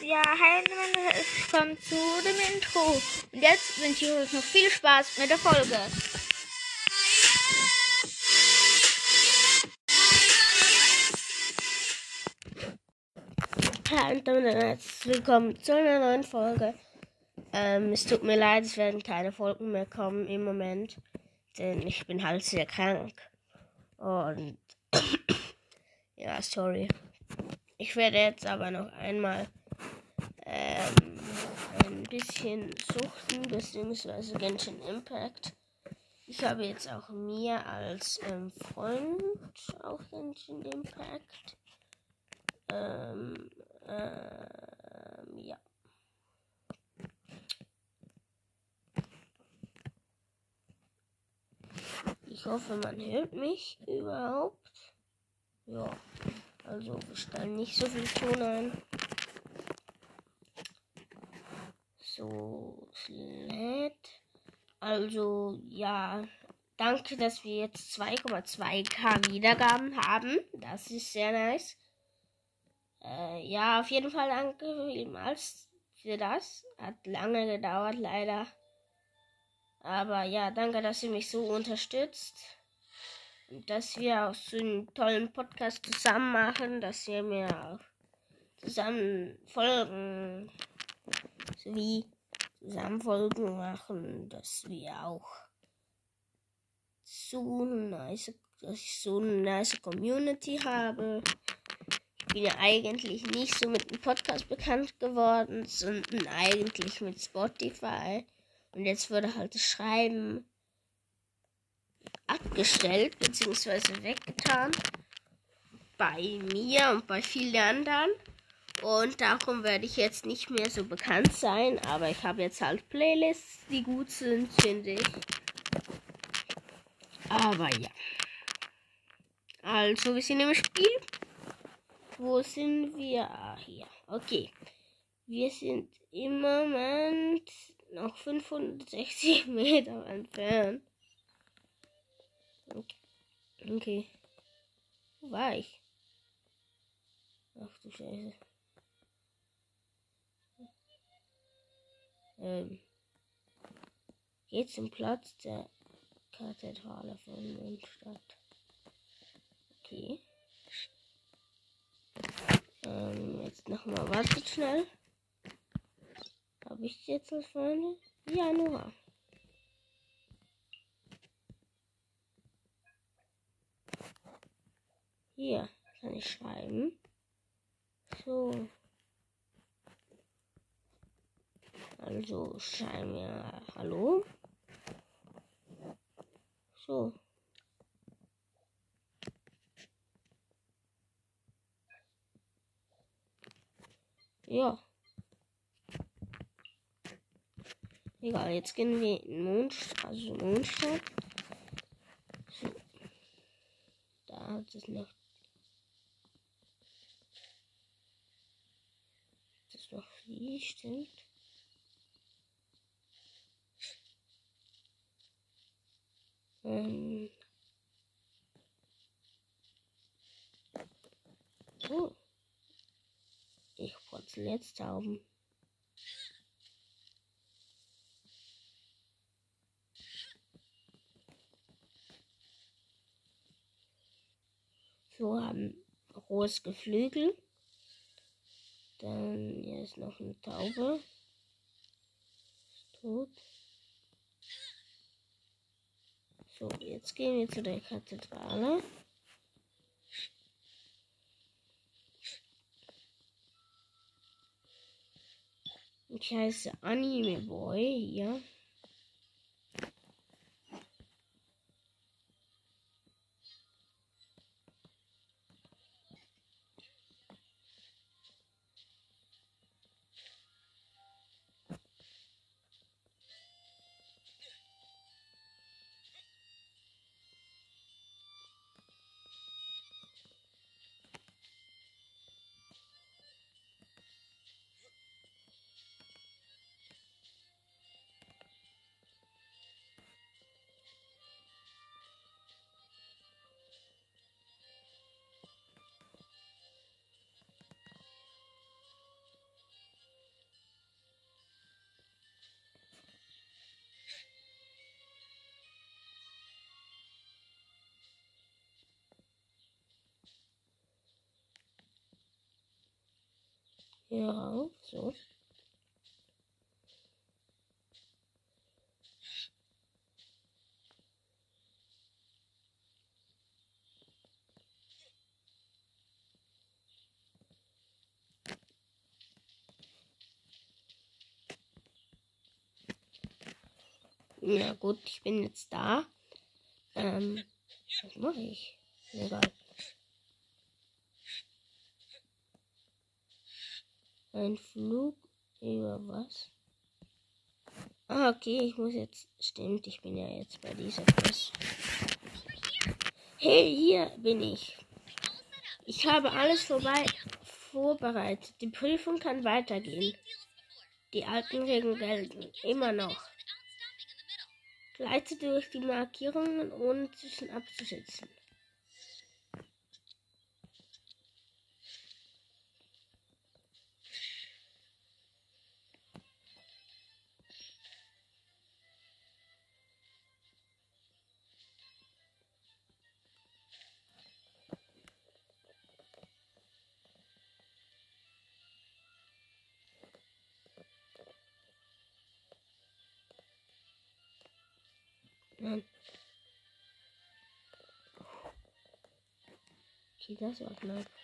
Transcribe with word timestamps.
Ja, 0.00 0.22
hi 0.22 0.60
und 0.60 0.96
willkommen 0.96 1.78
zu 1.80 1.96
dem 2.24 2.54
Intro. 2.54 3.00
Und 3.32 3.42
jetzt 3.42 3.80
wünsche 3.80 4.06
ich 4.06 4.12
euch 4.12 4.32
noch 4.32 4.42
viel 4.42 4.70
Spaß 4.70 5.18
mit 5.18 5.30
der 5.30 5.38
Folge. 5.38 5.78
Und 13.90 14.28
herzlich 14.44 15.16
willkommen 15.16 15.60
zu 15.60 15.74
einer 15.74 15.98
neuen 15.98 16.22
Folge. 16.22 16.74
Ähm, 17.52 17.92
es 17.92 18.04
tut 18.04 18.22
mir 18.22 18.36
leid, 18.36 18.62
es 18.62 18.76
werden 18.76 19.02
keine 19.02 19.32
Folgen 19.32 19.72
mehr 19.72 19.84
kommen 19.84 20.28
im 20.28 20.44
Moment, 20.44 20.96
denn 21.58 21.82
ich 21.82 22.06
bin 22.06 22.24
halt 22.24 22.44
sehr 22.44 22.66
krank. 22.66 23.20
Und 23.96 24.58
ja, 26.16 26.40
sorry. 26.40 26.86
Ich 27.78 27.96
werde 27.96 28.18
jetzt 28.18 28.46
aber 28.46 28.70
noch 28.70 28.92
einmal 28.92 29.48
ähm, 30.46 31.20
ein 31.84 32.04
bisschen 32.04 32.72
suchten, 32.92 33.42
beziehungsweise 33.42 34.38
Genshin 34.38 34.80
Impact. 34.82 35.56
Ich 36.28 36.44
habe 36.44 36.62
jetzt 36.64 36.88
auch 36.88 37.08
mir 37.08 37.66
als 37.66 38.20
ähm, 38.30 38.52
Freund 38.52 39.20
auf 39.82 40.08
Genshin 40.12 40.62
Impact. 40.62 41.56
Ähm, 42.72 43.50
ähm, 43.86 45.38
ja. 45.38 45.58
Ich 52.26 52.46
hoffe, 52.46 52.76
man 52.76 53.00
hört 53.00 53.32
mich 53.32 53.78
überhaupt. 53.86 54.94
Ja, 55.66 55.90
also 56.64 56.98
wir 57.06 57.16
stellen 57.16 57.56
nicht 57.56 57.76
so 57.76 57.86
viel 57.86 58.06
Ton 58.06 58.42
ein. 58.42 58.82
So, 61.98 62.88
es 62.92 63.08
lädt. 63.08 64.22
Also, 64.78 65.58
ja, 65.68 66.24
danke, 66.76 67.16
dass 67.16 67.44
wir 67.44 67.56
jetzt 67.56 68.00
2,2k 68.00 69.30
Wiedergaben 69.30 69.96
haben. 69.96 70.38
Das 70.54 70.90
ist 70.90 71.12
sehr 71.12 71.32
nice. 71.32 71.76
Äh, 73.02 73.46
ja, 73.46 73.80
auf 73.80 73.90
jeden 73.90 74.10
Fall 74.10 74.28
danke 74.28 74.90
vielmals 74.92 75.68
für 75.96 76.16
das. 76.16 76.64
Hat 76.78 77.06
lange 77.06 77.46
gedauert, 77.46 77.96
leider. 77.96 78.46
Aber 79.80 80.24
ja, 80.24 80.50
danke, 80.50 80.82
dass 80.82 81.02
ihr 81.02 81.10
mich 81.10 81.30
so 81.30 81.44
unterstützt. 81.44 82.36
Und 83.48 83.68
dass 83.68 83.96
wir 83.96 84.28
auch 84.28 84.34
so 84.34 84.58
einen 84.58 84.92
tollen 84.94 85.32
Podcast 85.32 85.84
zusammen 85.84 86.32
machen, 86.32 86.80
dass 86.80 87.08
ihr 87.08 87.22
mir 87.22 87.48
auch 87.48 87.80
zusammen 88.62 89.38
Folgen 89.46 90.50
sowie 91.56 92.04
zusammen 92.60 93.00
Folgen 93.00 93.56
machen, 93.56 94.28
dass 94.28 94.64
wir 94.68 94.92
auch 95.04 95.34
so 97.02 97.64
nice, 97.64 98.34
dass 98.60 98.74
ich 98.74 99.00
so 99.00 99.18
eine 99.18 99.42
nice 99.42 99.80
Community 99.80 100.58
habe. 100.58 101.22
Bin 102.32 102.44
ja 102.44 102.54
eigentlich 102.58 103.26
nicht 103.26 103.58
so 103.58 103.68
mit 103.68 103.90
dem 103.90 104.00
Podcast 104.00 104.48
bekannt 104.48 104.98
geworden, 105.00 105.64
sondern 105.66 106.26
eigentlich 106.28 107.00
mit 107.00 107.20
Spotify. 107.20 108.24
Und 108.72 108.86
jetzt 108.86 109.10
wurde 109.10 109.34
halt 109.34 109.54
das 109.54 109.62
Schreiben 109.62 110.44
abgestellt 112.26 113.18
bzw. 113.18 114.02
weggetan 114.02 114.70
bei 115.98 116.38
mir 116.52 116.90
und 116.90 117.06
bei 117.06 117.20
vielen 117.20 117.56
anderen. 117.56 118.10
Und 118.82 119.20
darum 119.20 119.62
werde 119.62 119.84
ich 119.84 119.96
jetzt 119.96 120.24
nicht 120.24 120.48
mehr 120.48 120.70
so 120.70 120.84
bekannt 120.84 121.34
sein, 121.34 121.78
aber 121.80 122.08
ich 122.08 122.22
habe 122.22 122.42
jetzt 122.42 122.62
halt 122.62 122.88
Playlists, 122.88 123.66
die 123.68 123.82
gut 123.82 124.10
sind, 124.10 124.50
finde 124.62 124.92
ich. 124.92 125.06
Aber 127.28 127.68
ja. 127.78 127.90
Also, 129.62 130.14
wir 130.14 130.22
sind 130.22 130.40
im 130.40 130.54
Spiel. 130.54 130.88
Wo 132.22 132.42
sind 132.42 132.98
wir? 132.98 133.30
Ah, 133.30 133.56
hier. 133.56 133.86
Okay. 134.06 134.50
Wir 135.26 135.50
sind 135.50 135.88
im 136.10 136.42
Moment 136.42 137.50
noch 137.94 138.14
560 138.14 139.46
Meter 139.46 140.04
entfernt. 140.04 140.82
Okay. 142.68 142.96
okay. 143.74 144.06
Wo 145.22 145.30
war 145.30 145.56
ich? 145.56 145.80
Ach 147.58 147.78
du 147.78 147.90
Scheiße. 147.90 148.34
Ähm. 152.40 152.80
Geht 154.48 154.68
zum 154.68 154.90
Platz 154.90 155.38
der 155.38 155.70
Kathedrale 156.32 157.16
von 157.24 157.54
Mondstadt. 157.54 158.36
Okay. 159.78 160.20
Ähm, 162.84 163.42
jetzt 163.42 163.68
nochmal, 163.68 164.08
wartet 164.08 164.48
schnell. 164.48 164.86
Habe 166.68 166.86
ich 166.86 167.06
jetzt 167.06 167.32
was, 167.32 167.46
Freunde? 167.46 167.96
Ja, 168.30 168.52
nur. 168.52 168.92
Hier 175.34 175.68
kann 176.00 176.14
ich 176.14 176.30
schreiben. 176.30 176.92
So. 178.24 178.68
Also 181.98 182.58
schreiben 182.58 183.14
wir 183.14 183.62
Hallo. 183.74 184.24
So. 186.74 187.12
Ja. 194.50 194.76
Egal, 198.20 198.50
jetzt 198.50 198.74
gehen 198.74 199.00
wir 199.00 199.22
in 199.22 199.44
Mondstadt, 199.44 200.06
also 200.06 200.34
Mondstadt. 200.34 201.02
So. 202.48 202.72
Da 204.26 204.46
hat 204.48 204.74
es 204.74 204.88
noch. 204.88 205.06
Das 209.70 209.82
ist 209.82 209.92
noch 209.92 210.08
wie, 210.26 210.60
stimmt. 210.60 211.08
Ähm. 216.64 217.30
Wollte 224.40 224.52
jetzt 224.52 224.80
haben. 224.80 225.20
So 235.18 235.38
haben 235.38 235.76
rohes 236.30 236.62
Geflügel. 236.62 237.36
Dann 239.00 239.62
hier 239.62 239.82
ist 239.82 239.98
noch 239.98 240.18
eine 240.18 240.40
Taube. 240.40 241.02
Ist 242.66 242.92
tot. 242.98 243.28
So, 246.46 246.68
jetzt 246.78 247.14
gehen 247.14 247.40
wir 247.40 247.48
zu 247.48 247.62
der 247.62 247.80
Kathedrale. 247.80 248.82
Ich 256.22 256.32
heiße 256.34 256.72
Anime 256.82 257.38
Boy 257.40 258.10
hier. 258.12 258.42
Hier 314.10 314.28
rauf, 314.28 314.72
so. 314.82 315.14
Na 334.40 334.72
gut, 334.72 334.98
ich 335.04 335.22
bin 335.22 335.44
jetzt 335.44 335.72
da. 335.72 336.04
Ähm, 336.96 337.44
was 338.02 338.16
mache 338.16 338.40
ich? 338.40 338.76
Egal. 339.12 339.52
Ein 344.40 344.56
Flug 344.56 345.18
über 345.60 346.00
was? 346.08 346.50
Ah, 348.08 348.30
okay, 348.30 348.58
ich 348.62 348.78
muss 348.78 348.94
jetzt. 348.94 349.28
Stimmt, 349.38 349.86
ich 349.86 350.00
bin 350.00 350.16
ja 350.16 350.26
jetzt 350.28 350.62
bei 350.62 350.72
dieser 350.72 351.02
Quest. 351.02 351.52
Hey, 353.36 353.76
hier 353.76 354.10
bin 354.16 354.40
ich. 354.40 354.78
Ich 355.84 356.06
habe 356.06 356.32
alles 356.32 356.64
vorbei 356.64 357.04
vorbereitet. 357.70 358.54
Die 358.62 358.70
Prüfung 358.70 359.18
kann 359.18 359.44
weitergehen. 359.44 360.16
Die 361.12 361.26
alten 361.26 361.64
Regeln 361.64 361.98
gelten 361.98 362.50
immer 362.62 362.92
noch. 362.92 363.22
Gleite 364.96 365.36
durch 365.36 365.68
die 365.68 365.80
Markierungen, 365.80 366.72
ohne 366.72 367.10
zwischen 367.10 367.50
abzusetzen. 367.50 368.26
Okay, 400.30 400.36
das 400.38 400.60
war 400.60 400.76
knapp. 400.76 401.19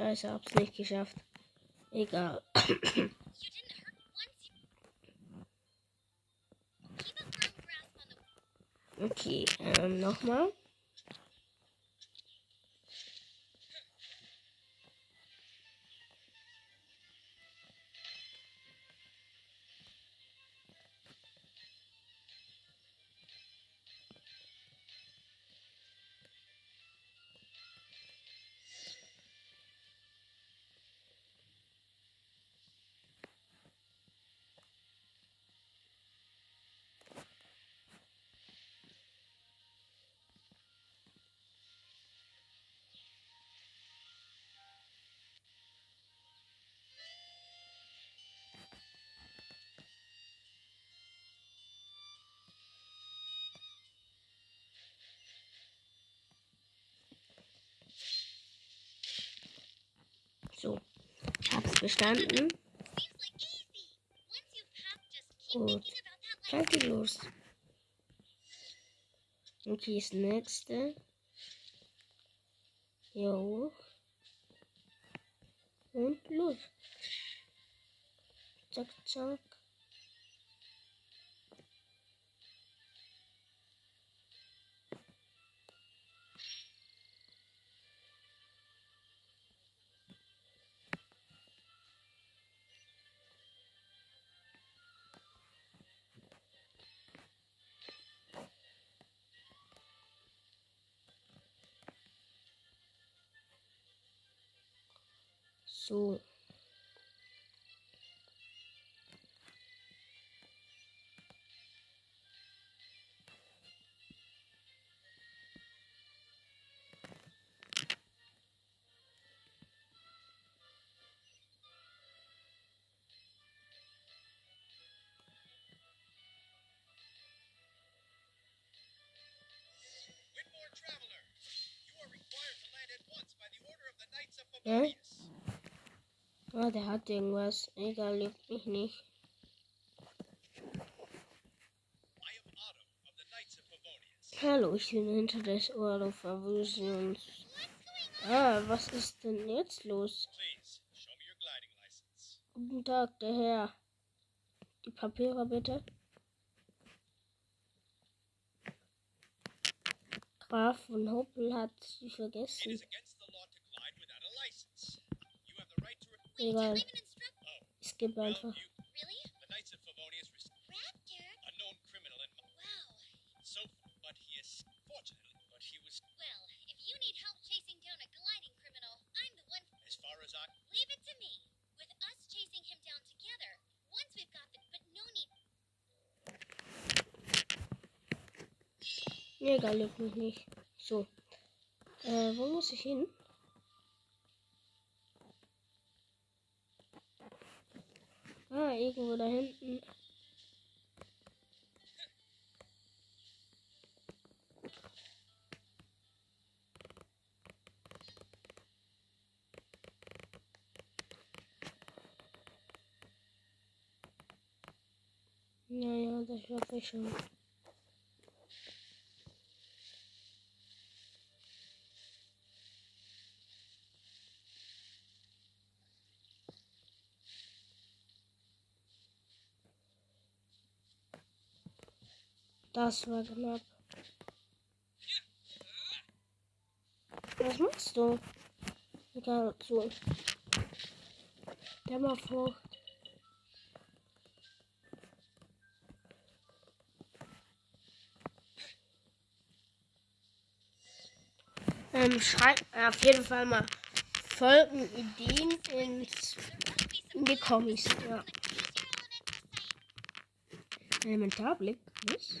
Scheiße, 0.00 0.30
hab's 0.30 0.54
nicht 0.54 0.74
geschafft. 0.74 1.14
Egal. 1.92 2.40
Okay, 9.02 9.46
ähm, 9.60 9.98
nochmal. 9.98 10.52
Keep 61.80 62.60
Gut. 65.52 65.84
Danke, 66.50 66.86
los. 66.86 67.18
Okay, 69.66 69.98
das 69.98 70.12
nächste. 70.12 70.94
Hier 73.12 73.32
hoch. 73.32 73.72
Und 75.92 76.28
los. 76.28 76.56
Zack, 78.70 78.88
zack. 79.04 79.49
So. 105.90 106.20
Traveler, 130.70 131.24
you 131.82 131.94
are 131.98 132.08
required 132.14 132.56
to 132.62 132.68
land 132.78 132.90
at 132.94 133.02
once 133.10 133.34
by 133.42 133.50
the 133.50 133.60
order 133.66 133.90
of 133.90 133.96
the 133.98 134.06
Knights 134.14 134.38
of? 134.38 135.09
Ah, 136.52 136.68
der 136.70 136.86
hat 136.86 137.08
irgendwas. 137.08 137.70
Egal, 137.76 138.22
juckt 138.22 138.50
mich 138.50 138.66
nicht. 138.66 139.04
Of 140.56 140.74
of. 140.74 141.00
Hallo, 144.42 144.74
ich 144.74 144.90
bin 144.90 145.08
hinter 145.08 145.42
des 145.42 145.70
Orlofavisions. 145.70 147.20
Ah, 148.24 148.62
was 148.66 148.88
ist 148.88 149.22
denn 149.22 149.48
jetzt 149.48 149.84
los? 149.84 150.28
Guten 152.54 152.84
Tag, 152.84 153.16
der 153.20 153.34
Herr. 153.34 153.74
Die 154.84 154.90
Papiere 154.90 155.46
bitte. 155.46 155.84
Graf 160.40 160.84
von 160.86 161.08
Hoppel 161.12 161.54
hat 161.54 161.70
sie 161.80 162.10
vergessen. 162.10 162.80
Egal. 166.40 166.82
Ich 167.82 167.98
gebe 167.98 168.22
einfach. 168.22 168.54
Egal, 189.40 189.80
juckt 189.80 189.98
mich 189.98 190.14
nicht. 190.14 190.46
So. 190.78 191.06
Äh, 192.04 192.36
wo 192.36 192.46
muss 192.46 192.72
ich 192.72 192.80
hin? 192.80 193.06
Irgendwo 198.80 199.16
da 199.16 199.26
hinten. 199.26 199.80
Naja, 215.68 216.24
das 216.26 216.40
schaffe 216.40 216.76
ich 216.76 216.88
schon. 216.88 217.06
Das 232.90 233.08
war 233.08 233.22
knapp. 233.22 233.60
Was 237.38 237.58
machst 237.60 237.96
du? 237.96 238.18
Egal, 239.14 239.54
so. 239.62 239.88
Vor. 242.26 242.56
Ähm, 251.92 252.20
schreibt 252.20 252.64
auf 252.74 253.04
jeden 253.04 253.24
Fall 253.24 253.46
mal 253.46 253.64
Folgen, 254.24 254.90
Ideen 254.96 255.60
ins, 255.72 256.34
in 257.14 257.24
die 257.24 257.36
Kommis. 257.36 257.84
Ja. 258.08 258.24
Elementarblick, 261.04 261.78
was? 262.08 262.40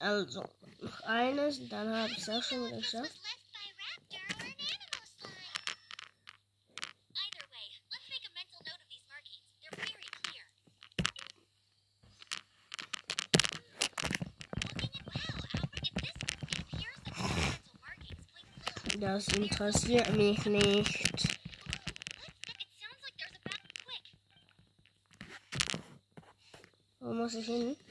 Also, 0.00 0.44
noch 0.80 1.00
eines, 1.00 1.68
dann 1.68 1.92
habe 1.92 2.12
ich 2.12 2.18
es 2.18 2.28
auch 2.28 2.42
schon 2.42 2.70
geschafft. 2.70 3.18
left 3.20 3.50
by 3.52 3.66
raptor 3.82 4.22
or 4.30 4.44
an 4.44 4.54
animal 4.60 5.06
slime. 5.16 5.48
Either 27.34 27.87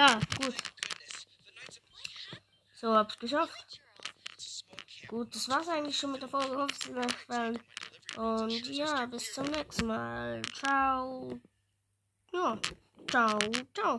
Ja, 0.00 0.18
gut. 0.38 0.54
So, 2.72 2.94
hab's 2.94 3.18
geschafft. 3.18 3.82
Gut, 5.08 5.34
das 5.34 5.46
war's 5.50 5.68
eigentlich 5.68 5.98
schon 5.98 6.12
mit 6.12 6.22
der 6.22 6.30
Folge. 6.30 6.66
Und 8.16 8.66
ja, 8.68 9.04
bis 9.04 9.34
zum 9.34 9.44
nächsten 9.48 9.88
Mal. 9.88 10.40
Ciao. 10.54 11.38
Ja, 12.32 12.58
ciao, 13.10 13.38
ciao. 13.74 13.98